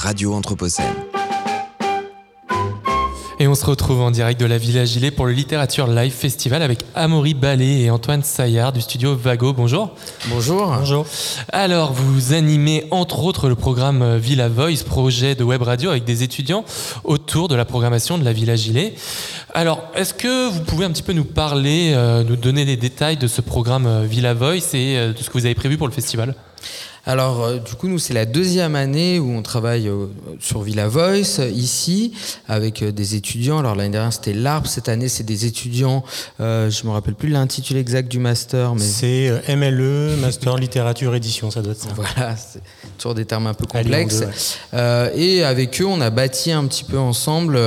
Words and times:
Radio 0.00 0.32
Anthropocène. 0.32 0.94
Et 3.40 3.48
on 3.48 3.56
se 3.56 3.64
retrouve 3.64 4.00
en 4.00 4.12
direct 4.12 4.40
de 4.40 4.46
la 4.46 4.56
Villa 4.56 4.84
Gilet 4.84 5.10
pour 5.10 5.26
le 5.26 5.32
Littérature 5.32 5.88
Live 5.88 6.12
Festival 6.12 6.62
avec 6.62 6.84
Amaury 6.94 7.34
Ballet 7.34 7.80
et 7.80 7.90
Antoine 7.90 8.22
Saillard 8.22 8.72
du 8.72 8.80
studio 8.80 9.16
Vago. 9.16 9.52
Bonjour. 9.52 9.90
Bonjour. 10.28 10.66
Bonjour. 10.68 11.04
Alors, 11.52 11.92
vous 11.92 12.32
animez 12.32 12.84
entre 12.92 13.24
autres 13.24 13.48
le 13.48 13.56
programme 13.56 14.18
Villa 14.18 14.48
Voice, 14.48 14.84
projet 14.86 15.34
de 15.34 15.42
web 15.42 15.62
radio 15.62 15.90
avec 15.90 16.04
des 16.04 16.22
étudiants 16.22 16.64
autour 17.02 17.48
de 17.48 17.56
la 17.56 17.64
programmation 17.64 18.18
de 18.18 18.24
la 18.24 18.32
Villa 18.32 18.54
Gilet. 18.54 18.94
Alors, 19.52 19.82
est-ce 19.96 20.14
que 20.14 20.48
vous 20.48 20.60
pouvez 20.60 20.84
un 20.84 20.90
petit 20.90 21.02
peu 21.02 21.12
nous 21.12 21.24
parler, 21.24 21.92
euh, 21.96 22.22
nous 22.22 22.36
donner 22.36 22.64
les 22.64 22.76
détails 22.76 23.16
de 23.16 23.26
ce 23.26 23.40
programme 23.40 23.86
euh, 23.88 24.04
Villa 24.04 24.32
Voice 24.32 24.74
et 24.74 24.96
euh, 24.96 25.12
de 25.12 25.18
ce 25.18 25.28
que 25.28 25.32
vous 25.36 25.44
avez 25.44 25.56
prévu 25.56 25.76
pour 25.76 25.88
le 25.88 25.92
festival? 25.92 26.36
Alors, 27.08 27.42
euh, 27.42 27.56
du 27.56 27.72
coup, 27.72 27.88
nous, 27.88 27.98
c'est 27.98 28.12
la 28.12 28.26
deuxième 28.26 28.76
année 28.76 29.18
où 29.18 29.32
on 29.32 29.40
travaille 29.40 29.88
euh, 29.88 30.08
sur 30.40 30.60
Villa 30.60 30.88
Voice, 30.88 31.38
euh, 31.38 31.48
ici, 31.48 32.12
avec 32.46 32.84
des 32.84 33.14
étudiants. 33.14 33.58
Alors, 33.58 33.74
l'année 33.74 33.92
dernière, 33.92 34.12
c'était 34.12 34.34
l'ARP. 34.34 34.66
Cette 34.66 34.90
année, 34.90 35.08
c'est 35.08 35.24
des 35.24 35.46
étudiants, 35.46 36.04
je 36.38 36.86
me 36.86 36.90
rappelle 36.90 37.14
plus 37.14 37.30
l'intitulé 37.30 37.80
exact 37.80 38.10
du 38.10 38.18
master. 38.18 38.74
mais 38.74 38.82
C'est 38.82 39.42
MLE, 39.48 40.16
Master 40.20 40.58
Littérature 40.58 41.14
Édition, 41.14 41.50
ça 41.50 41.62
doit 41.62 41.72
être 41.72 41.80
ça. 41.80 41.88
Voilà, 41.96 42.36
c'est 42.36 42.60
toujours 42.98 43.14
des 43.14 43.24
termes 43.24 43.46
un 43.46 43.54
peu 43.54 43.64
complexes. 43.64 44.58
et 45.16 45.42
avec 45.44 45.80
eux, 45.80 45.86
on 45.86 46.02
a 46.02 46.10
bâti 46.10 46.52
un 46.52 46.66
petit 46.66 46.84
peu 46.84 46.98
ensemble 46.98 47.58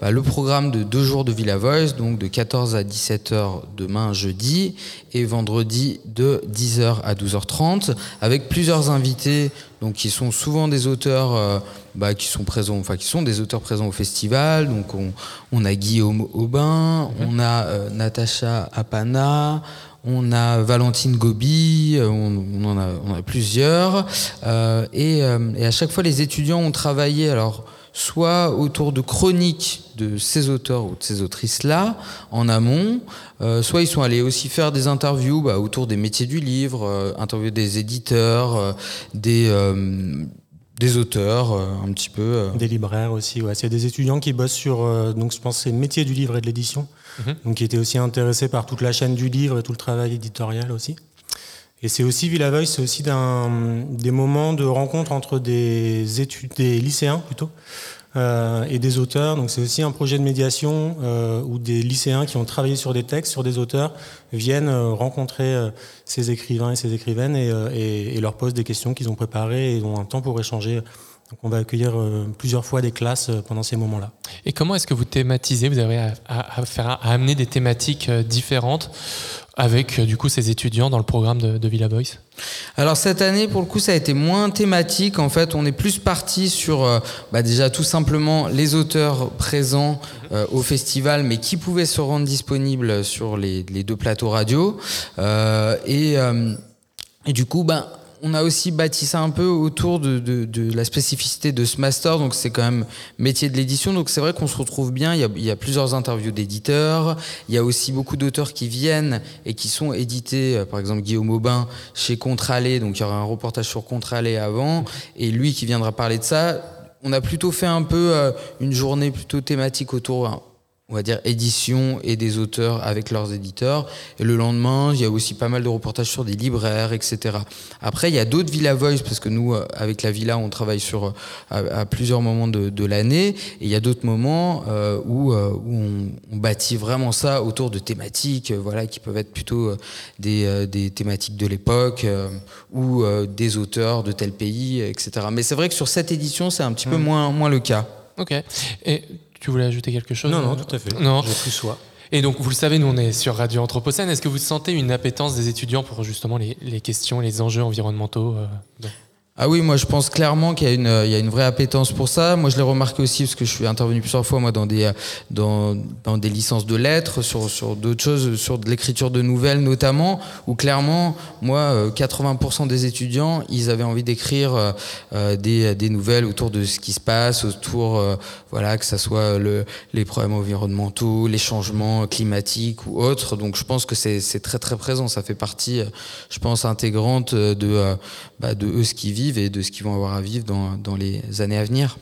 bah, 0.00 0.10
le 0.10 0.22
programme 0.22 0.70
de 0.70 0.82
deux 0.82 1.04
jours 1.04 1.24
de 1.24 1.32
Villa 1.32 1.58
Voice, 1.58 1.92
donc 1.98 2.18
de 2.18 2.28
14 2.28 2.74
à 2.74 2.82
17h 2.82 3.60
demain, 3.76 4.14
jeudi, 4.14 4.74
et 5.12 5.24
vendredi 5.24 6.00
de 6.04 6.42
10h 6.50 7.00
à 7.02 7.14
12h30, 7.14 7.94
avec 8.20 8.48
plusieurs 8.48 8.85
invités, 8.90 9.50
donc 9.80 9.94
qui 9.94 10.10
sont 10.10 10.30
souvent 10.30 10.68
des 10.68 10.86
auteurs 10.86 11.34
euh, 11.34 11.58
bah, 11.94 12.14
qui 12.14 12.26
sont 12.26 12.44
présents, 12.44 12.78
enfin 12.78 12.96
qui 12.96 13.06
sont 13.06 13.22
des 13.22 13.40
auteurs 13.40 13.60
présents 13.60 13.86
au 13.86 13.92
festival. 13.92 14.68
Donc 14.68 14.94
on, 15.52 15.64
a 15.64 15.74
Guillaume 15.74 16.26
Aubin, 16.32 17.10
mhm. 17.18 17.28
on 17.28 17.38
a 17.38 17.64
euh, 17.64 17.90
Natacha 17.90 18.68
Apana. 18.72 19.62
On 20.08 20.30
a 20.30 20.62
Valentine 20.62 21.16
Gobi, 21.16 21.96
euh, 21.98 22.08
on, 22.08 22.64
en, 22.64 22.78
a, 22.78 23.22
plusieurs. 23.22 24.06
et, 24.92 25.18
et, 25.18 25.66
à 25.66 25.70
chaque 25.72 25.90
fois, 25.90 26.04
les 26.04 26.22
étudiants 26.22 26.60
ont 26.60 26.70
travaillé. 26.70 27.28
Alors, 27.28 27.64
soit 27.92 28.52
autour 28.52 28.92
de 28.92 29.00
chroniques 29.00 29.85
de 29.96 30.18
ces 30.18 30.50
auteurs 30.50 30.84
ou 30.84 30.90
de 30.90 31.02
ces 31.02 31.22
autrices-là 31.22 31.96
en 32.30 32.48
amont, 32.48 33.00
euh, 33.40 33.62
soit 33.62 33.82
ils 33.82 33.86
sont 33.86 34.02
allés 34.02 34.22
aussi 34.22 34.48
faire 34.48 34.72
des 34.72 34.86
interviews 34.86 35.42
bah, 35.42 35.58
autour 35.58 35.86
des 35.86 35.96
métiers 35.96 36.26
du 36.26 36.40
livre, 36.40 36.84
euh, 36.84 37.12
interviewer 37.18 37.50
des 37.50 37.78
éditeurs, 37.78 38.56
euh, 38.56 38.72
des, 39.14 39.50
des 40.78 40.96
auteurs, 40.98 41.52
un 41.52 41.90
petit 41.92 42.10
peu. 42.10 42.50
Des 42.58 42.68
libraires 42.68 43.12
aussi, 43.12 43.40
ouais. 43.40 43.54
C'est 43.54 43.68
des 43.68 43.86
étudiants 43.86 44.20
qui 44.20 44.32
bossent 44.32 44.52
sur, 44.52 45.14
donc 45.14 45.32
je 45.32 45.40
pense, 45.40 45.58
c'est 45.62 45.70
le 45.70 45.78
métier 45.78 46.04
du 46.04 46.12
livre 46.12 46.36
et 46.36 46.40
de 46.40 46.46
l'édition, 46.46 46.86
mhm. 47.26 47.34
donc 47.44 47.54
qui 47.56 47.64
étaient 47.64 47.78
aussi 47.78 47.96
intéressés 47.98 48.48
par 48.48 48.66
toute 48.66 48.82
la 48.82 48.92
chaîne 48.92 49.14
du 49.14 49.28
livre 49.28 49.58
et 49.58 49.62
tout 49.62 49.72
le 49.72 49.78
travail 49.78 50.14
éditorial 50.14 50.70
aussi. 50.70 50.96
Et 51.82 51.88
c'est 51.88 52.02
aussi 52.02 52.28
Villa 52.28 52.50
Voice, 52.50 52.66
c'est 52.66 52.82
aussi 52.82 53.02
des 53.02 54.10
moments 54.10 54.54
de 54.54 54.64
rencontre 54.64 55.12
entre 55.12 55.38
des 55.38 56.20
études, 56.22 56.52
des 56.56 56.78
lycéens 56.78 57.18
plutôt, 57.18 57.48
euh, 57.48 57.95
et 58.16 58.78
des 58.78 58.98
auteurs. 58.98 59.36
Donc 59.36 59.50
c'est 59.50 59.60
aussi 59.60 59.82
un 59.82 59.90
projet 59.90 60.18
de 60.18 60.22
médiation 60.22 60.96
euh, 61.02 61.42
où 61.42 61.58
des 61.58 61.82
lycéens 61.82 62.26
qui 62.26 62.36
ont 62.36 62.44
travaillé 62.44 62.76
sur 62.76 62.92
des 62.92 63.02
textes, 63.02 63.32
sur 63.32 63.42
des 63.42 63.58
auteurs, 63.58 63.92
viennent 64.32 64.68
euh, 64.68 64.90
rencontrer 64.92 65.54
euh, 65.54 65.70
ces 66.04 66.30
écrivains 66.30 66.72
et 66.72 66.76
ces 66.76 66.94
écrivaines 66.94 67.36
et, 67.36 67.50
euh, 67.50 67.70
et, 67.72 68.16
et, 68.16 68.20
leur 68.20 68.34
posent 68.34 68.54
des 68.54 68.64
questions 68.64 68.94
qu'ils 68.94 69.08
ont 69.08 69.14
préparées 69.14 69.76
et 69.76 69.82
ont 69.82 69.98
un 69.98 70.04
temps 70.04 70.22
pour 70.22 70.38
échanger. 70.40 70.80
Donc 71.30 71.40
on 71.42 71.48
va 71.48 71.58
accueillir 71.58 71.94
plusieurs 72.38 72.64
fois 72.64 72.80
des 72.80 72.92
classes 72.92 73.30
pendant 73.48 73.64
ces 73.64 73.76
moments-là. 73.76 74.12
Et 74.44 74.52
comment 74.52 74.76
est-ce 74.76 74.86
que 74.86 74.94
vous 74.94 75.04
thématisez 75.04 75.68
Vous 75.68 75.80
avez 75.80 75.98
à, 75.98 76.14
à, 76.28 76.64
faire, 76.64 76.88
à 76.88 77.12
amener 77.12 77.34
des 77.34 77.46
thématiques 77.46 78.10
différentes 78.10 78.90
avec 79.56 80.00
du 80.00 80.16
coup 80.16 80.28
ces 80.28 80.50
étudiants 80.50 80.88
dans 80.88 80.98
le 80.98 81.04
programme 81.04 81.40
de, 81.40 81.58
de 81.58 81.68
Villa 81.68 81.88
Boys 81.88 82.18
alors 82.76 82.96
cette 82.96 83.22
année, 83.22 83.48
pour 83.48 83.60
le 83.62 83.66
coup, 83.66 83.78
ça 83.78 83.92
a 83.92 83.94
été 83.94 84.12
moins 84.12 84.50
thématique. 84.50 85.18
En 85.18 85.28
fait, 85.28 85.54
on 85.54 85.64
est 85.64 85.72
plus 85.72 85.98
parti 85.98 86.50
sur 86.50 86.84
euh, 86.84 87.00
bah, 87.32 87.42
déjà 87.42 87.70
tout 87.70 87.82
simplement 87.82 88.48
les 88.48 88.74
auteurs 88.74 89.30
présents 89.30 90.00
euh, 90.32 90.46
au 90.52 90.62
festival, 90.62 91.22
mais 91.22 91.38
qui 91.38 91.56
pouvaient 91.56 91.86
se 91.86 92.00
rendre 92.00 92.26
disponibles 92.26 93.04
sur 93.04 93.36
les, 93.36 93.64
les 93.70 93.82
deux 93.82 93.96
plateaux 93.96 94.28
radio. 94.28 94.78
Euh, 95.18 95.76
et, 95.86 96.16
et, 97.26 97.32
du 97.32 97.46
coup, 97.46 97.64
bah, 97.64 97.92
on 98.22 98.34
a 98.34 98.42
aussi 98.42 98.70
bâti 98.70 99.06
ça 99.06 99.20
un 99.20 99.30
peu 99.30 99.46
autour 99.46 100.00
de, 100.00 100.74
la 100.74 100.84
spécificité 100.84 101.52
de 101.52 101.64
ce 101.64 101.80
master. 101.80 102.18
Donc, 102.18 102.34
c'est 102.34 102.50
quand 102.50 102.62
même 102.62 102.86
métier 103.18 103.48
de 103.48 103.56
l'édition. 103.56 103.92
Donc, 103.92 104.08
c'est 104.08 104.20
vrai 104.20 104.32
qu'on 104.32 104.46
se 104.46 104.56
retrouve 104.56 104.92
bien. 104.92 105.14
Il 105.14 105.42
y, 105.42 105.50
a, 105.50 105.56
plusieurs 105.56 105.94
interviews 105.94 106.30
d'éditeurs. 106.30 107.16
Il 107.48 107.54
y 107.54 107.58
a 107.58 107.64
aussi 107.64 107.92
beaucoup 107.92 108.16
d'auteurs 108.16 108.52
qui 108.52 108.68
viennent 108.68 109.20
et 109.44 109.54
qui 109.54 109.68
sont 109.68 109.92
édités. 109.92 110.56
Euh, 110.56 110.64
par 110.64 110.80
exemple, 110.80 111.02
Guillaume 111.02 111.30
Aubin 111.30 111.68
chez 111.94 112.16
Contralé. 112.16 112.80
Donc, 112.80 112.98
il 112.98 113.02
y 113.02 113.04
aura 113.04 113.16
un 113.16 113.24
reportage 113.24 113.68
sur 113.68 113.84
Contralé 113.84 114.36
avant. 114.36 114.84
Et 115.16 115.30
lui 115.30 115.52
qui 115.52 115.66
viendra 115.66 115.92
parler 115.92 116.18
de 116.18 116.24
ça. 116.24 116.62
On 117.02 117.12
a 117.12 117.20
plutôt 117.20 117.52
fait 117.52 117.66
un 117.66 117.82
peu 117.82 118.10
euh, 118.12 118.32
une 118.60 118.72
journée 118.72 119.10
plutôt 119.10 119.40
thématique 119.40 119.94
autour 119.94 120.42
on 120.88 120.94
va 120.94 121.02
dire, 121.02 121.18
édition 121.24 121.98
et 122.04 122.14
des 122.14 122.38
auteurs 122.38 122.86
avec 122.86 123.10
leurs 123.10 123.32
éditeurs. 123.32 123.88
Et 124.20 124.24
le 124.24 124.36
lendemain, 124.36 124.92
il 124.94 125.00
y 125.00 125.04
a 125.04 125.10
aussi 125.10 125.34
pas 125.34 125.48
mal 125.48 125.64
de 125.64 125.68
reportages 125.68 126.08
sur 126.08 126.24
des 126.24 126.34
libraires, 126.34 126.92
etc. 126.92 127.38
Après, 127.82 128.08
il 128.08 128.14
y 128.14 128.20
a 128.20 128.24
d'autres 128.24 128.52
Villa 128.52 128.72
Voice, 128.72 129.02
parce 129.02 129.18
que 129.18 129.28
nous, 129.28 129.52
euh, 129.52 129.66
avec 129.74 130.02
la 130.02 130.12
Villa, 130.12 130.38
on 130.38 130.48
travaille 130.48 130.78
sur, 130.78 131.12
à, 131.50 131.86
plusieurs 131.86 132.22
moments 132.22 132.46
de, 132.46 132.68
de 132.68 132.84
l'année. 132.84 133.28
Et 133.60 133.62
il 133.62 133.68
y 133.68 133.74
a 133.74 133.80
d'autres 133.80 134.06
moments 134.06 134.62
euh, 134.68 135.00
où, 135.04 135.32
euh, 135.32 135.50
où 135.50 135.74
on, 135.74 136.08
on, 136.32 136.36
bâtit 136.36 136.76
vraiment 136.76 137.10
ça 137.10 137.42
autour 137.42 137.72
de 137.72 137.80
thématiques, 137.80 138.52
euh, 138.52 138.58
voilà, 138.62 138.86
qui 138.86 139.00
peuvent 139.00 139.16
être 139.16 139.32
plutôt 139.32 139.72
des, 140.20 140.68
des 140.68 140.90
thématiques 140.90 141.36
de 141.36 141.48
l'époque 141.48 142.06
ou 142.72 143.04
des 143.26 143.56
auteurs 143.56 144.04
de 144.04 144.12
tel 144.12 144.30
pays, 144.30 144.80
etc. 144.80 145.26
Mais 145.32 145.42
c'est 145.42 145.56
vrai 145.56 145.68
que 145.68 145.74
sur 145.74 145.88
cette 145.88 146.12
édition, 146.12 146.50
c'est 146.50 146.62
un 146.62 146.72
petit 146.72 146.86
peu 146.86 146.96
mmh. 146.96 147.02
moins, 147.02 147.30
moins 147.32 147.48
le 147.48 147.58
cas. 147.58 147.86
Ok. 148.18 148.32
Et 148.84 149.02
tu 149.46 149.52
voulais 149.52 149.64
ajouter 149.66 149.92
quelque 149.92 150.12
chose 150.12 150.32
Non, 150.32 150.40
non, 150.42 150.56
tout 150.56 150.74
à 150.74 150.78
fait. 150.80 150.98
Non. 150.98 151.22
J'ai 151.22 151.32
plus 151.32 151.52
soi. 151.52 151.78
Et 152.10 152.20
donc, 152.20 152.40
vous 152.40 152.50
le 152.50 152.54
savez, 152.54 152.80
nous, 152.80 152.88
on 152.88 152.96
est 152.96 153.12
sur 153.12 153.36
Radio 153.36 153.62
Anthropocène. 153.62 154.10
Est-ce 154.10 154.20
que 154.20 154.26
vous 154.26 154.38
sentez 154.38 154.72
une 154.72 154.90
appétence 154.90 155.36
des 155.36 155.46
étudiants 155.48 155.84
pour 155.84 156.02
justement 156.02 156.36
les, 156.36 156.56
les 156.62 156.80
questions, 156.80 157.20
les 157.20 157.40
enjeux 157.40 157.62
environnementaux 157.62 158.34
euh, 158.34 158.88
ah 159.38 159.48
oui, 159.48 159.60
moi 159.60 159.76
je 159.76 159.86
pense 159.86 160.08
clairement 160.08 160.54
qu'il 160.54 160.66
y 160.66 160.70
a 160.70 160.74
une, 160.74 161.02
il 161.04 161.10
y 161.10 161.14
a 161.14 161.18
une 161.18 161.28
vraie 161.28 161.44
appétence 161.44 161.92
pour 161.92 162.08
ça. 162.08 162.36
Moi 162.36 162.50
je 162.50 162.56
l'ai 162.56 162.62
remarqué 162.62 163.02
aussi 163.02 163.24
parce 163.24 163.34
que 163.34 163.44
je 163.44 163.52
suis 163.52 163.66
intervenu 163.66 164.00
plusieurs 164.00 164.24
fois 164.24 164.40
moi 164.40 164.52
dans 164.52 164.66
des, 164.66 164.90
dans, 165.30 165.76
dans 166.04 166.16
des 166.16 166.28
licences 166.30 166.64
de 166.64 166.74
lettres, 166.74 167.22
sur, 167.22 167.50
sur 167.50 167.76
d'autres 167.76 168.02
choses, 168.02 168.36
sur 168.36 168.58
de 168.58 168.70
l'écriture 168.70 169.10
de 169.10 169.22
nouvelles 169.22 169.60
notamment, 169.60 170.20
où 170.46 170.54
clairement, 170.54 171.16
moi, 171.42 171.88
80% 171.94 172.62
euh, 172.62 172.66
des 172.66 172.86
étudiants, 172.86 173.42
ils 173.48 173.70
avaient 173.70 173.84
envie 173.84 174.02
d'écrire 174.02 174.54
euh, 174.54 174.72
euh, 175.12 175.36
des, 175.36 175.74
des 175.74 175.90
nouvelles 175.90 176.24
autour 176.24 176.50
de 176.50 176.64
ce 176.64 176.80
qui 176.80 176.92
se 176.92 177.00
passe, 177.00 177.44
autour, 177.44 177.98
euh, 177.98 178.16
voilà, 178.50 178.78
que 178.78 178.84
ça 178.84 178.98
soit 178.98 179.38
le, 179.38 179.64
les 179.92 180.04
problèmes 180.04 180.32
environnementaux, 180.32 181.26
les 181.26 181.38
changements 181.38 182.06
climatiques 182.06 182.86
ou 182.86 183.00
autres. 183.02 183.36
Donc 183.36 183.56
je 183.56 183.64
pense 183.64 183.84
que 183.86 183.94
c'est, 183.94 184.20
c'est 184.20 184.40
très 184.40 184.58
très 184.58 184.76
présent. 184.76 185.08
Ça 185.08 185.22
fait 185.22 185.34
partie, 185.34 185.82
je 186.30 186.38
pense, 186.38 186.64
intégrante 186.64 187.34
de, 187.34 187.96
bah, 188.40 188.54
de 188.54 188.66
eux 188.66 188.84
ce 188.84 188.94
qu'ils 188.94 189.12
vivent 189.12 189.25
et 189.34 189.50
de 189.50 189.62
ce 189.62 189.70
qu'ils 189.70 189.84
vont 189.84 189.94
avoir 189.94 190.14
à 190.14 190.20
vivre 190.20 190.44
dans, 190.44 190.76
dans 190.76 190.96
les 190.96 191.40
années 191.40 191.58
à 191.58 191.64
venir. 191.64 191.98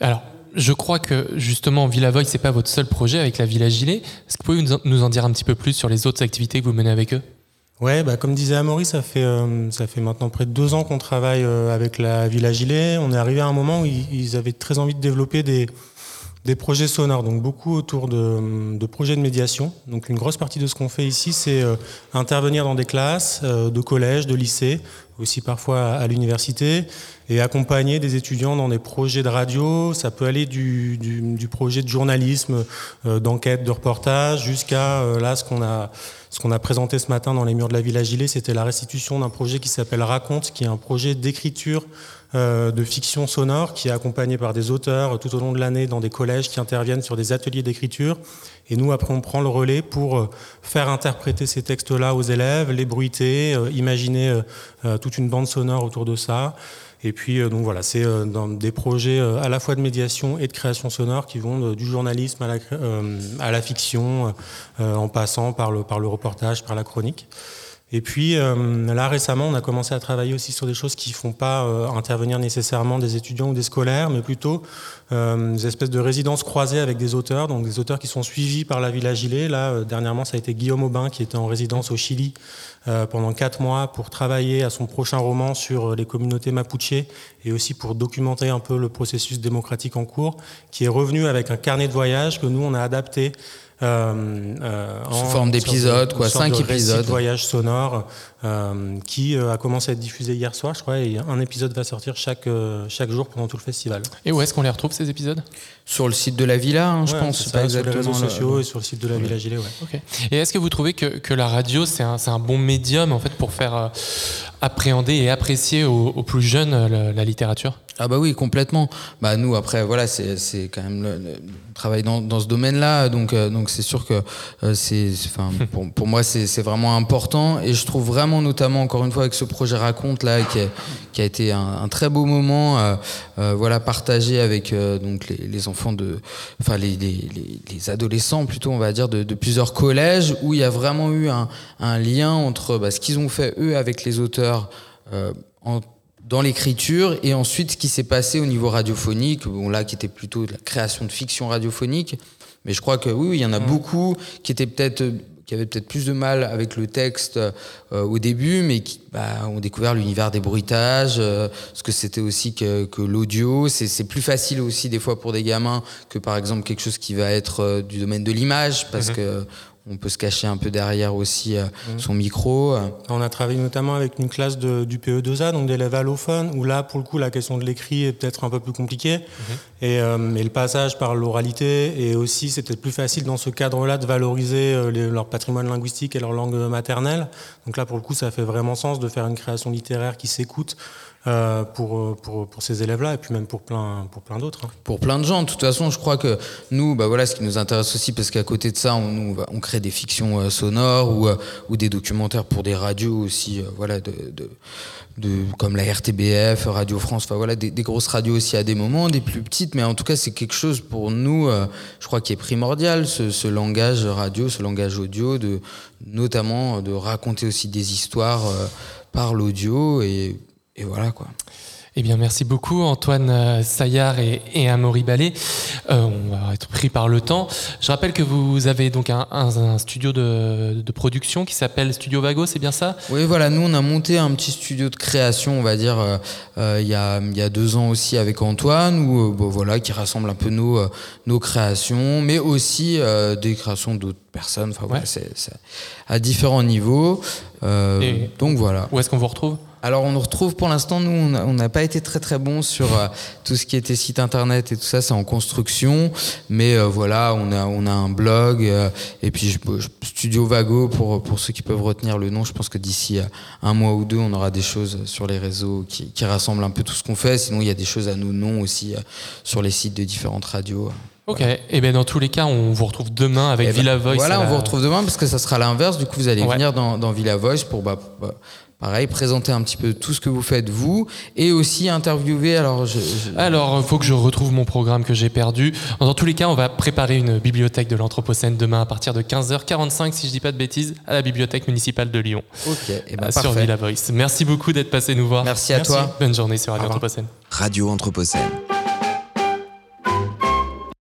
Alors, 0.00 0.22
je 0.54 0.72
crois 0.72 0.98
que 0.98 1.30
justement 1.36 1.86
Villa 1.86 2.10
Void, 2.10 2.24
c'est 2.24 2.38
pas 2.38 2.50
votre 2.50 2.68
seul 2.68 2.86
projet 2.86 3.18
avec 3.18 3.38
la 3.38 3.46
Villa 3.46 3.68
Gilet. 3.68 3.96
Est-ce 3.96 4.38
que 4.38 4.44
vous 4.46 4.64
pouvez 4.64 4.78
nous 4.84 5.02
en 5.02 5.08
dire 5.08 5.24
un 5.24 5.32
petit 5.32 5.44
peu 5.44 5.54
plus 5.54 5.72
sur 5.72 5.88
les 5.88 6.06
autres 6.06 6.22
activités 6.22 6.60
que 6.60 6.64
vous 6.64 6.72
menez 6.72 6.90
avec 6.90 7.12
eux? 7.12 7.22
Ouais, 7.80 8.04
bah 8.04 8.16
comme 8.16 8.36
disait 8.36 8.54
Amaury, 8.54 8.84
ça 8.84 9.02
fait 9.02 9.24
euh, 9.24 9.68
ça 9.72 9.88
fait 9.88 10.00
maintenant 10.00 10.30
près 10.30 10.46
de 10.46 10.52
deux 10.52 10.74
ans 10.74 10.84
qu'on 10.84 10.98
travaille 10.98 11.42
euh, 11.42 11.74
avec 11.74 11.98
la 11.98 12.28
Villa 12.28 12.52
Gilet. 12.52 12.98
On 12.98 13.10
est 13.10 13.16
arrivé 13.16 13.40
à 13.40 13.46
un 13.46 13.52
moment 13.52 13.82
où 13.82 13.84
ils, 13.84 14.06
ils 14.12 14.36
avaient 14.36 14.52
très 14.52 14.78
envie 14.78 14.94
de 14.94 15.00
développer 15.00 15.42
des 15.42 15.66
des 16.44 16.56
projets 16.56 16.88
sonores, 16.88 17.22
donc 17.22 17.40
beaucoup 17.40 17.74
autour 17.74 18.06
de, 18.06 18.86
projets 18.86 19.16
de 19.16 19.20
médiation. 19.20 19.72
Donc 19.86 20.10
une 20.10 20.16
grosse 20.16 20.36
partie 20.36 20.58
de 20.58 20.66
ce 20.66 20.74
qu'on 20.74 20.90
fait 20.90 21.06
ici, 21.06 21.32
c'est 21.32 21.62
euh, 21.62 21.76
intervenir 22.12 22.64
dans 22.64 22.74
des 22.74 22.84
classes 22.84 23.40
euh, 23.44 23.70
de 23.70 23.80
collèges, 23.80 24.26
de 24.26 24.34
lycées, 24.34 24.80
aussi 25.18 25.40
parfois 25.40 25.94
à, 25.94 26.06
l'université, 26.06 26.84
et 27.30 27.40
accompagner 27.40 27.98
des 27.98 28.16
étudiants 28.16 28.56
dans 28.56 28.68
des 28.68 28.78
projets 28.78 29.22
de 29.22 29.28
radio. 29.28 29.94
Ça 29.94 30.10
peut 30.10 30.26
aller 30.26 30.44
du, 30.44 31.48
projet 31.50 31.82
de 31.82 31.88
journalisme, 31.88 32.64
euh, 33.06 33.20
d'enquête, 33.20 33.64
de 33.64 33.70
reportage, 33.70 34.44
jusqu'à 34.44 35.02
là 35.18 35.36
ce 35.36 35.44
qu'on 35.44 35.62
a 35.62 35.90
ce 36.34 36.40
qu'on 36.40 36.50
a 36.50 36.58
présenté 36.58 36.98
ce 36.98 37.10
matin 37.10 37.32
dans 37.32 37.44
les 37.44 37.54
murs 37.54 37.68
de 37.68 37.74
la 37.74 37.80
Villa 37.80 38.02
Gilet, 38.02 38.26
c'était 38.26 38.54
la 38.54 38.64
restitution 38.64 39.20
d'un 39.20 39.30
projet 39.30 39.60
qui 39.60 39.68
s'appelle 39.68 40.02
Raconte, 40.02 40.50
qui 40.52 40.64
est 40.64 40.66
un 40.66 40.76
projet 40.76 41.14
d'écriture 41.14 41.86
de 42.34 42.84
fiction 42.84 43.26
sonore 43.26 43.74
qui 43.74 43.88
est 43.88 43.92
accompagné 43.92 44.36
par 44.38 44.52
des 44.52 44.72
auteurs 44.72 45.18
tout 45.20 45.34
au 45.34 45.38
long 45.38 45.52
de 45.52 45.60
l'année 45.60 45.86
dans 45.86 46.00
des 46.00 46.10
collèges 46.10 46.48
qui 46.50 46.58
interviennent 46.58 47.02
sur 47.02 47.16
des 47.16 47.32
ateliers 47.32 47.62
d'écriture. 47.62 48.18
Et 48.68 48.76
nous, 48.76 48.92
après, 48.92 49.14
on 49.14 49.20
prend 49.20 49.40
le 49.40 49.48
relais 49.48 49.82
pour 49.82 50.18
euh, 50.18 50.30
faire 50.62 50.88
interpréter 50.88 51.46
ces 51.46 51.62
textes-là 51.62 52.14
aux 52.14 52.22
élèves, 52.22 52.70
les 52.70 52.86
bruiter, 52.86 53.54
euh, 53.54 53.70
imaginer 53.70 54.40
toute 55.00 55.18
une 55.18 55.28
bande 55.28 55.46
sonore 55.46 55.84
autour 55.84 56.04
de 56.04 56.16
ça. 56.16 56.56
Et 57.02 57.12
puis 57.12 57.38
donc 57.48 57.62
voilà, 57.62 57.82
c'est 57.82 58.04
dans 58.26 58.48
des 58.48 58.72
projets 58.72 59.20
à 59.20 59.48
la 59.48 59.60
fois 59.60 59.74
de 59.74 59.80
médiation 59.80 60.38
et 60.38 60.46
de 60.46 60.52
création 60.52 60.88
sonore 60.90 61.26
qui 61.26 61.38
vont 61.38 61.72
du 61.72 61.84
journalisme 61.84 62.42
à 62.42 62.46
la, 62.48 62.58
à 63.40 63.50
la 63.50 63.62
fiction, 63.62 64.34
en 64.78 65.08
passant 65.08 65.52
par 65.52 65.70
le, 65.70 65.82
par 65.82 66.00
le 66.00 66.08
reportage, 66.08 66.64
par 66.64 66.74
la 66.74 66.82
chronique. 66.82 67.26
Et 67.92 68.00
puis 68.00 68.36
euh, 68.36 68.92
là 68.92 69.08
récemment, 69.08 69.46
on 69.46 69.54
a 69.54 69.60
commencé 69.60 69.94
à 69.94 70.00
travailler 70.00 70.34
aussi 70.34 70.52
sur 70.52 70.66
des 70.66 70.74
choses 70.74 70.94
qui 70.94 71.10
ne 71.10 71.14
font 71.14 71.32
pas 71.32 71.64
euh, 71.64 71.86
intervenir 71.88 72.38
nécessairement 72.38 72.98
des 72.98 73.14
étudiants 73.14 73.50
ou 73.50 73.54
des 73.54 73.62
scolaires, 73.62 74.10
mais 74.10 74.22
plutôt 74.22 74.62
euh, 75.12 75.54
des 75.54 75.66
espèces 75.66 75.90
de 75.90 76.00
résidences 76.00 76.42
croisées 76.42 76.80
avec 76.80 76.96
des 76.96 77.14
auteurs, 77.14 77.46
donc 77.46 77.64
des 77.64 77.78
auteurs 77.78 77.98
qui 77.98 78.06
sont 78.06 78.22
suivis 78.22 78.64
par 78.64 78.80
la 78.80 78.90
Villa 78.90 79.14
Gilet. 79.14 79.48
Là, 79.48 79.84
dernièrement, 79.84 80.24
ça 80.24 80.36
a 80.36 80.38
été 80.38 80.54
Guillaume 80.54 80.82
Aubin 80.82 81.10
qui 81.10 81.22
était 81.22 81.36
en 81.36 81.46
résidence 81.46 81.90
au 81.90 81.96
Chili 81.96 82.34
pendant 83.10 83.32
quatre 83.32 83.62
mois 83.62 83.92
pour 83.92 84.10
travailler 84.10 84.62
à 84.62 84.68
son 84.68 84.86
prochain 84.86 85.16
roman 85.16 85.54
sur 85.54 85.96
les 85.96 86.04
communautés 86.04 86.52
mapuche 86.52 86.92
et 87.44 87.52
aussi 87.52 87.72
pour 87.72 87.94
documenter 87.94 88.50
un 88.50 88.60
peu 88.60 88.76
le 88.76 88.90
processus 88.90 89.40
démocratique 89.40 89.96
en 89.96 90.04
cours, 90.04 90.36
qui 90.70 90.84
est 90.84 90.88
revenu 90.88 91.26
avec 91.26 91.50
un 91.50 91.56
carnet 91.56 91.88
de 91.88 91.92
voyage 91.92 92.40
que 92.42 92.46
nous 92.46 92.62
on 92.62 92.74
a 92.74 92.82
adapté 92.82 93.32
euh, 93.82 94.54
euh, 94.62 95.02
Sous 95.10 95.26
forme 95.26 95.50
d'épisodes, 95.50 96.12
quoi, 96.14 96.28
cinq 96.28 96.58
épisodes. 96.60 97.04
voyage 97.06 97.44
sonore 97.44 98.06
euh, 98.44 98.98
qui 99.04 99.36
a 99.36 99.56
commencé 99.56 99.90
à 99.90 99.94
être 99.94 99.98
diffusé 99.98 100.34
hier 100.34 100.54
soir, 100.54 100.74
je 100.74 100.82
crois, 100.82 100.98
et 100.98 101.18
un 101.18 101.40
épisode 101.40 101.72
va 101.74 101.82
sortir 101.82 102.16
chaque, 102.16 102.48
chaque 102.88 103.10
jour 103.10 103.28
pendant 103.28 103.48
tout 103.48 103.56
le 103.56 103.62
festival. 103.62 104.02
Et 104.24 104.32
où 104.32 104.40
est-ce 104.40 104.54
qu'on 104.54 104.62
les 104.62 104.70
retrouve 104.70 104.92
ces 104.92 105.10
épisodes? 105.10 105.42
Sur 105.84 106.06
le 106.06 106.14
site 106.14 106.36
de 106.36 106.44
la 106.44 106.56
Villa, 106.56 106.88
hein, 106.88 107.06
je 107.06 107.16
pense. 107.16 107.50
Pas 107.50 107.68
sur 107.68 107.82
les 107.82 107.90
réseaux 107.90 108.14
sociaux 108.14 108.60
et 108.60 108.64
sur 108.64 108.78
le 108.78 108.84
site 108.84 109.02
de 109.02 109.08
la 109.08 109.18
Villa 109.18 109.38
Gilet, 109.38 109.58
ouais. 109.58 110.02
Et 110.30 110.38
est-ce 110.38 110.52
que 110.52 110.58
vous 110.58 110.68
trouvez 110.68 110.92
que, 110.92 111.06
que 111.18 111.34
la 111.34 111.48
radio, 111.48 111.84
c'est 111.84 112.04
un, 112.04 112.16
un, 112.26 112.38
bon 112.38 112.58
médium 112.58 113.12
en 113.12 113.18
fait 113.18 113.32
pour 113.32 113.52
faire 113.52 113.90
appréhender 114.60 115.14
et 115.14 115.30
apprécier 115.30 115.84
aux, 115.84 116.22
plus 116.22 116.42
jeunes 116.42 117.12
la 117.14 117.24
littérature? 117.24 117.80
Ah 117.98 118.08
bah 118.08 118.18
oui, 118.18 118.34
complètement. 118.34 118.90
Bah 119.22 119.36
nous 119.36 119.54
après 119.54 119.84
voilà, 119.84 120.06
c'est 120.06 120.36
c'est 120.36 120.68
quand 120.68 120.82
même 120.82 121.02
le, 121.02 121.36
travail 121.74 122.02
dans, 122.02 122.20
dans 122.20 122.40
ce 122.40 122.46
domaine-là, 122.46 123.08
donc 123.08 123.32
euh, 123.32 123.50
donc 123.50 123.68
c'est 123.68 123.82
sûr 123.82 124.06
que 124.06 124.22
euh, 124.62 124.74
c'est 124.74 125.10
enfin 125.26 125.50
pour, 125.72 125.92
pour 125.92 126.06
moi 126.06 126.22
c'est 126.22 126.46
c'est 126.46 126.62
vraiment 126.62 126.96
important 126.96 127.60
et 127.60 127.74
je 127.74 127.84
trouve 127.84 128.04
vraiment 128.04 128.42
notamment 128.42 128.82
encore 128.82 129.04
une 129.04 129.12
fois 129.12 129.24
avec 129.24 129.34
ce 129.34 129.44
projet 129.44 129.76
raconte 129.76 130.22
là 130.22 130.42
qui 130.42 130.60
a, 130.60 130.66
qui 131.12 131.20
a 131.20 131.24
été 131.24 131.52
un, 131.52 131.78
un 131.82 131.88
très 131.88 132.08
beau 132.08 132.24
moment 132.24 132.78
euh, 132.78 133.54
voilà 133.54 133.80
partagé 133.80 134.40
avec 134.40 134.72
donc 134.74 135.28
les, 135.28 135.36
les, 135.36 135.68
enfants 135.68 135.92
de 135.92 136.20
enfin 136.60 136.76
les, 136.76 136.96
les, 136.96 137.28
les, 137.70 137.90
adolescents 137.90 138.46
plutôt 138.46 138.70
on 138.70 138.78
va 138.78 138.92
dire 138.92 139.08
de, 139.08 139.22
de, 139.22 139.34
plusieurs 139.34 139.72
collèges 139.72 140.36
où 140.42 140.54
il 140.54 140.60
y 140.60 140.64
a 140.64 140.70
vraiment 140.70 141.10
eu 141.12 141.28
un, 141.28 141.48
un 141.80 141.98
lien 141.98 142.32
entre 142.32 142.78
bah, 142.78 142.90
ce 142.90 143.00
qu'ils 143.00 143.18
ont 143.18 143.28
fait 143.28 143.54
eux 143.58 143.76
avec 143.76 144.04
les 144.04 144.20
auteurs 144.20 144.70
en 145.64 145.80
dans 146.24 146.40
l'écriture 146.40 147.18
et 147.22 147.34
ensuite 147.34 147.72
ce 147.72 147.76
qui 147.76 147.88
s'est 147.88 148.04
passé 148.04 148.40
au 148.40 148.46
niveau 148.46 148.70
radiophonique, 148.70 149.46
bon 149.46 149.68
là 149.68 149.84
qui 149.84 149.94
était 149.94 150.08
plutôt 150.08 150.46
de 150.46 150.52
la 150.52 150.58
création 150.58 151.04
de 151.04 151.12
fiction 151.12 151.48
radiophonique, 151.48 152.18
mais 152.64 152.72
je 152.72 152.80
crois 152.80 152.98
que 152.98 153.10
oui, 153.10 153.36
il 153.36 153.40
y 153.40 153.46
en 153.46 153.52
a 153.52 153.60
mmh. 153.60 153.66
beaucoup 153.66 154.16
qui 154.42 154.52
étaient 154.52 154.66
peut-être 154.66 155.04
qui 155.46 155.52
avaient 155.52 155.66
peut-être 155.66 155.88
plus 155.88 156.06
de 156.06 156.12
mal 156.12 156.42
avec 156.42 156.76
le 156.76 156.86
texte 156.86 157.36
euh, 157.36 157.52
au 157.90 158.18
début, 158.18 158.62
mais 158.62 158.80
qui 158.80 159.00
bah, 159.12 159.46
ont 159.46 159.60
découvert 159.60 159.92
l'univers 159.92 160.30
des 160.30 160.40
bruitages, 160.40 161.16
euh, 161.18 161.48
ce 161.74 161.82
que 161.82 161.92
c'était 161.92 162.22
aussi 162.22 162.54
que, 162.54 162.86
que 162.86 163.02
l'audio. 163.02 163.68
C'est 163.68 164.04
plus 164.04 164.22
facile 164.22 164.62
aussi 164.62 164.88
des 164.88 164.98
fois 164.98 165.20
pour 165.20 165.32
des 165.32 165.42
gamins 165.42 165.82
que 166.08 166.18
par 166.18 166.38
exemple 166.38 166.62
quelque 166.62 166.80
chose 166.80 166.96
qui 166.96 167.12
va 167.12 167.30
être 167.30 167.60
euh, 167.60 167.82
du 167.82 167.98
domaine 167.98 168.24
de 168.24 168.32
l'image, 168.32 168.90
parce 168.90 169.10
mmh. 169.10 169.14
que 169.14 169.46
on 169.86 169.98
peut 169.98 170.08
se 170.08 170.16
cacher 170.16 170.46
un 170.46 170.56
peu 170.56 170.70
derrière 170.70 171.14
aussi 171.14 171.56
euh, 171.56 171.64
mmh. 171.64 171.98
son 171.98 172.14
micro. 172.14 172.74
On 173.10 173.20
a 173.20 173.28
travaillé 173.28 173.58
notamment 173.58 173.94
avec 173.94 174.18
une 174.18 174.30
classe 174.30 174.58
de, 174.58 174.84
du 174.84 174.98
PE2A, 174.98 175.52
donc 175.52 175.66
d'élèves 175.66 175.94
allophones, 175.94 176.52
où 176.56 176.64
là, 176.64 176.82
pour 176.82 176.98
le 176.98 177.04
coup, 177.04 177.18
la 177.18 177.30
question 177.30 177.58
de 177.58 177.64
l'écrit 177.64 178.04
est 178.04 178.12
peut-être 178.12 178.44
un 178.44 178.50
peu 178.50 178.60
plus 178.60 178.72
compliquée. 178.72 179.18
Mmh. 179.18 179.52
Et, 179.82 180.00
euh, 180.00 180.34
et, 180.36 180.42
le 180.42 180.48
passage 180.48 180.98
par 180.98 181.14
l'oralité, 181.14 182.08
et 182.08 182.16
aussi, 182.16 182.48
c'est 182.48 182.62
peut-être 182.62 182.80
plus 182.80 182.92
facile 182.92 183.24
dans 183.24 183.36
ce 183.36 183.50
cadre-là 183.50 183.98
de 183.98 184.06
valoriser 184.06 184.74
euh, 184.74 184.90
leur 184.90 185.26
patrimoine 185.26 185.68
linguistique 185.68 186.16
et 186.16 186.20
leur 186.20 186.32
langue 186.32 186.54
maternelle. 186.54 187.28
Donc 187.66 187.76
là, 187.76 187.84
pour 187.84 187.98
le 187.98 188.02
coup, 188.02 188.14
ça 188.14 188.30
fait 188.30 188.42
vraiment 188.42 188.76
sens 188.76 189.00
de 189.00 189.08
faire 189.08 189.26
une 189.26 189.34
création 189.36 189.70
littéraire 189.70 190.16
qui 190.16 190.28
s'écoute 190.28 190.76
euh, 191.26 191.64
pour, 191.64 191.98
euh, 191.98 192.16
pour, 192.22 192.46
pour, 192.46 192.62
ces 192.62 192.82
élèves-là 192.82 193.14
et 193.14 193.16
puis 193.16 193.32
même 193.32 193.46
pour 193.46 193.62
plein, 193.62 194.06
pour 194.10 194.20
plein 194.20 194.36
d'autres. 194.36 194.66
Hein. 194.66 194.70
Pour 194.84 195.00
plein 195.00 195.18
de 195.18 195.24
gens. 195.24 195.42
De 195.42 195.48
toute 195.48 195.62
façon, 195.62 195.90
je 195.90 195.98
crois 195.98 196.18
que 196.18 196.38
nous, 196.70 196.94
bah 196.94 197.06
voilà, 197.06 197.24
ce 197.24 197.34
qui 197.34 197.42
nous 197.42 197.56
intéresse 197.56 197.94
aussi, 197.94 198.12
parce 198.12 198.30
qu'à 198.30 198.42
côté 198.42 198.70
de 198.70 198.76
ça, 198.76 198.94
on, 198.94 199.34
on 199.50 199.58
crée 199.58 199.80
des 199.80 199.90
fictions 199.90 200.38
euh, 200.40 200.50
sonores 200.50 201.16
ou, 201.16 201.30
ou 201.70 201.78
des 201.78 201.88
documentaires 201.88 202.44
pour 202.44 202.62
des 202.62 202.74
radios 202.74 203.16
aussi, 203.20 203.62
voilà, 203.74 204.00
de, 204.00 204.12
de, 204.32 204.50
de, 205.16 205.44
comme 205.58 205.76
la 205.76 205.90
RTBF, 205.90 206.66
Radio 206.66 206.98
France, 206.98 207.24
enfin 207.24 207.36
voilà, 207.36 207.56
des, 207.56 207.70
des, 207.70 207.82
grosses 207.82 208.08
radios 208.08 208.36
aussi 208.36 208.58
à 208.58 208.62
des 208.62 208.74
moments, 208.74 209.08
des 209.08 209.22
plus 209.22 209.40
petites, 209.40 209.74
mais 209.74 209.82
en 209.82 209.94
tout 209.94 210.04
cas, 210.04 210.16
c'est 210.16 210.32
quelque 210.32 210.52
chose 210.52 210.82
pour 210.82 211.10
nous, 211.10 211.48
je 212.00 212.06
crois, 212.06 212.20
qui 212.20 212.34
est 212.34 212.36
primordial, 212.36 213.06
ce, 213.06 213.30
ce, 213.30 213.48
langage 213.48 214.04
radio, 214.04 214.50
ce 214.50 214.62
langage 214.62 214.98
audio, 214.98 215.38
de, 215.38 215.60
notamment 216.06 216.82
de 216.82 216.92
raconter 216.92 217.46
aussi 217.46 217.68
des 217.68 217.94
histoires 217.94 218.42
par 219.12 219.32
l'audio 219.32 220.02
et 220.02 220.36
et 220.76 220.84
voilà 220.84 221.10
quoi. 221.12 221.28
Eh 221.96 222.02
bien, 222.02 222.16
merci 222.16 222.44
beaucoup 222.44 222.82
Antoine 222.82 223.30
euh, 223.30 223.62
Saillard 223.62 224.18
et, 224.18 224.42
et 224.52 224.68
Amaury 224.68 225.04
Ballet. 225.04 225.32
Euh, 225.90 226.02
on 226.02 226.34
va 226.34 226.52
être 226.52 226.66
pris 226.66 226.88
par 226.88 227.06
le 227.06 227.20
temps. 227.20 227.46
Je 227.80 227.86
rappelle 227.92 228.12
que 228.12 228.22
vous 228.22 228.66
avez 228.66 228.90
donc 228.90 229.10
un, 229.10 229.28
un, 229.30 229.78
studio 229.78 230.12
de, 230.12 230.82
de, 230.84 230.92
production 230.92 231.44
qui 231.44 231.54
s'appelle 231.54 231.94
Studio 231.94 232.20
Vago, 232.20 232.46
c'est 232.46 232.58
bien 232.58 232.72
ça? 232.72 232.96
Oui, 233.10 233.24
voilà. 233.26 233.48
Nous, 233.48 233.60
on 233.60 233.72
a 233.74 233.80
monté 233.80 234.18
un 234.18 234.32
petit 234.32 234.50
studio 234.50 234.90
de 234.90 234.96
création, 234.96 235.60
on 235.60 235.62
va 235.62 235.76
dire, 235.76 236.00
euh, 236.00 236.18
euh 236.58 236.78
il, 236.80 236.88
y 236.88 236.94
a, 236.94 237.20
il 237.20 237.36
y 237.36 237.42
a 237.42 237.48
deux 237.48 237.76
ans 237.76 237.90
aussi 237.90 238.16
avec 238.16 238.42
Antoine, 238.42 238.98
où, 238.98 239.32
bon, 239.32 239.48
voilà, 239.48 239.78
qui 239.78 239.92
rassemble 239.92 240.28
un 240.28 240.34
peu 240.34 240.50
nos, 240.50 240.80
nos 241.26 241.38
créations, 241.38 242.20
mais 242.20 242.40
aussi 242.40 242.98
des 243.40 243.54
créations 243.54 243.94
d'autres 243.94 244.18
personnes. 244.32 244.70
Enfin, 244.70 244.82
ouais. 244.82 244.88
voilà, 244.88 245.06
c'est 245.06 245.30
à 246.08 246.18
différents 246.18 246.64
niveaux. 246.64 247.20
donc 247.62 248.58
voilà. 248.58 248.88
Où 248.90 248.98
est-ce 248.98 249.08
qu'on 249.08 249.18
vous 249.18 249.28
retrouve? 249.28 249.58
Alors 249.84 250.02
on 250.04 250.12
nous 250.12 250.20
retrouve 250.20 250.56
pour 250.56 250.68
l'instant, 250.68 250.98
nous 250.98 251.10
on 251.10 251.52
n'a 251.52 251.68
pas 251.68 251.82
été 251.82 252.00
très 252.00 252.18
très 252.18 252.38
bon 252.38 252.62
sur 252.62 252.96
euh, 252.96 253.06
tout 253.44 253.54
ce 253.54 253.66
qui 253.66 253.76
était 253.76 253.96
site 253.96 254.18
internet 254.18 254.72
et 254.72 254.78
tout 254.78 254.82
ça, 254.82 255.02
c'est 255.02 255.12
en 255.12 255.24
construction. 255.24 256.10
Mais 256.48 256.74
euh, 256.74 256.86
voilà, 256.86 257.34
on 257.34 257.52
a 257.52 257.66
on 257.66 257.84
a 257.84 257.90
un 257.90 258.08
blog 258.08 258.64
euh, 258.64 258.88
et 259.22 259.30
puis 259.30 259.50
je, 259.50 259.58
Studio 260.02 260.46
Vago 260.46 260.88
pour 260.88 261.22
pour 261.22 261.38
ceux 261.38 261.52
qui 261.52 261.60
peuvent 261.60 261.82
retenir 261.82 262.16
le 262.16 262.30
nom. 262.30 262.44
Je 262.44 262.54
pense 262.54 262.70
que 262.70 262.78
d'ici 262.78 263.18
un 263.60 263.74
mois 263.74 263.92
ou 263.92 264.06
deux, 264.06 264.16
on 264.16 264.32
aura 264.32 264.50
des 264.50 264.62
choses 264.62 265.00
sur 265.04 265.26
les 265.26 265.38
réseaux 265.38 265.84
qui, 265.86 266.10
qui 266.12 266.24
rassemblent 266.24 266.64
un 266.64 266.70
peu 266.70 266.82
tout 266.82 266.94
ce 266.94 267.02
qu'on 267.02 267.14
fait. 267.14 267.36
Sinon 267.36 267.60
il 267.60 267.66
y 267.66 267.70
a 267.70 267.74
des 267.74 267.84
choses 267.84 268.08
à 268.08 268.14
nos 268.14 268.32
noms 268.32 268.62
aussi 268.62 268.94
sur 269.42 269.60
les 269.60 269.70
sites 269.70 269.92
de 269.94 270.04
différentes 270.04 270.46
radios. 270.46 270.92
Ok, 271.26 271.40
et 271.40 271.58
eh 271.70 271.80
bien 271.80 271.92
dans 271.92 272.04
tous 272.04 272.18
les 272.18 272.28
cas, 272.28 272.44
on 272.44 272.72
vous 272.72 272.84
retrouve 272.84 273.12
demain 273.12 273.50
avec 273.50 273.68
eh 273.68 273.72
ben, 273.72 273.78
Villa 273.78 273.96
Voice. 273.96 274.16
Voilà, 274.16 274.42
on 274.42 274.46
vous 274.46 274.58
retrouve 274.58 274.82
demain 274.82 275.02
parce 275.02 275.16
que 275.16 275.26
ça 275.26 275.38
sera 275.38 275.56
l'inverse. 275.56 275.96
Du 275.96 276.04
coup, 276.04 276.16
vous 276.16 276.28
allez 276.28 276.44
venir 276.44 276.74
dans, 276.74 276.98
dans 276.98 277.12
Villa 277.12 277.36
Voice 277.36 277.64
pour 277.68 277.82
bah, 277.82 277.98
bah 278.20 278.34
Pareil, 278.84 279.06
présenter 279.06 279.50
un 279.50 279.62
petit 279.62 279.78
peu 279.78 279.94
tout 279.94 280.12
ce 280.12 280.20
que 280.20 280.28
vous 280.28 280.42
faites 280.42 280.68
vous 280.68 281.06
et 281.36 281.52
aussi 281.52 281.88
interviewer. 281.88 282.58
Alors, 282.58 282.84
je, 282.84 283.00
je... 283.00 283.38
alors, 283.38 283.82
faut 283.82 283.96
que 283.96 284.04
je 284.04 284.12
retrouve 284.12 284.52
mon 284.52 284.66
programme 284.66 285.04
que 285.04 285.14
j'ai 285.14 285.30
perdu. 285.30 285.72
Dans 286.00 286.12
tous 286.12 286.26
les 286.26 286.34
cas, 286.34 286.48
on 286.48 286.54
va 286.54 286.68
préparer 286.68 287.16
une 287.16 287.38
bibliothèque 287.38 287.88
de 287.88 287.96
l'Anthropocène 287.96 288.58
demain 288.58 288.82
à 288.82 288.84
partir 288.84 289.14
de 289.14 289.22
15h45, 289.22 290.12
si 290.12 290.26
je 290.26 290.32
dis 290.32 290.40
pas 290.40 290.52
de 290.52 290.58
bêtises, 290.58 290.92
à 291.06 291.14
la 291.14 291.22
bibliothèque 291.22 291.66
municipale 291.66 292.10
de 292.10 292.18
Lyon. 292.18 292.42
Ok, 292.66 292.90
et 292.90 293.02
eh 293.08 293.16
ben, 293.16 293.30
sur 293.30 293.52
Villa 293.52 293.76
Voice. 293.76 294.12
Merci 294.12 294.44
beaucoup 294.44 294.74
d'être 294.74 294.90
passé 294.90 295.14
nous 295.14 295.28
voir. 295.28 295.46
Merci 295.46 295.72
à 295.72 295.80
toi. 295.80 296.14
Bonne 296.20 296.34
journée 296.34 296.58
sur 296.58 296.74
Radio 296.74 296.88
Anthropocène. 296.88 297.24
Radio 297.48 297.88
Anthropocène. 297.88 298.50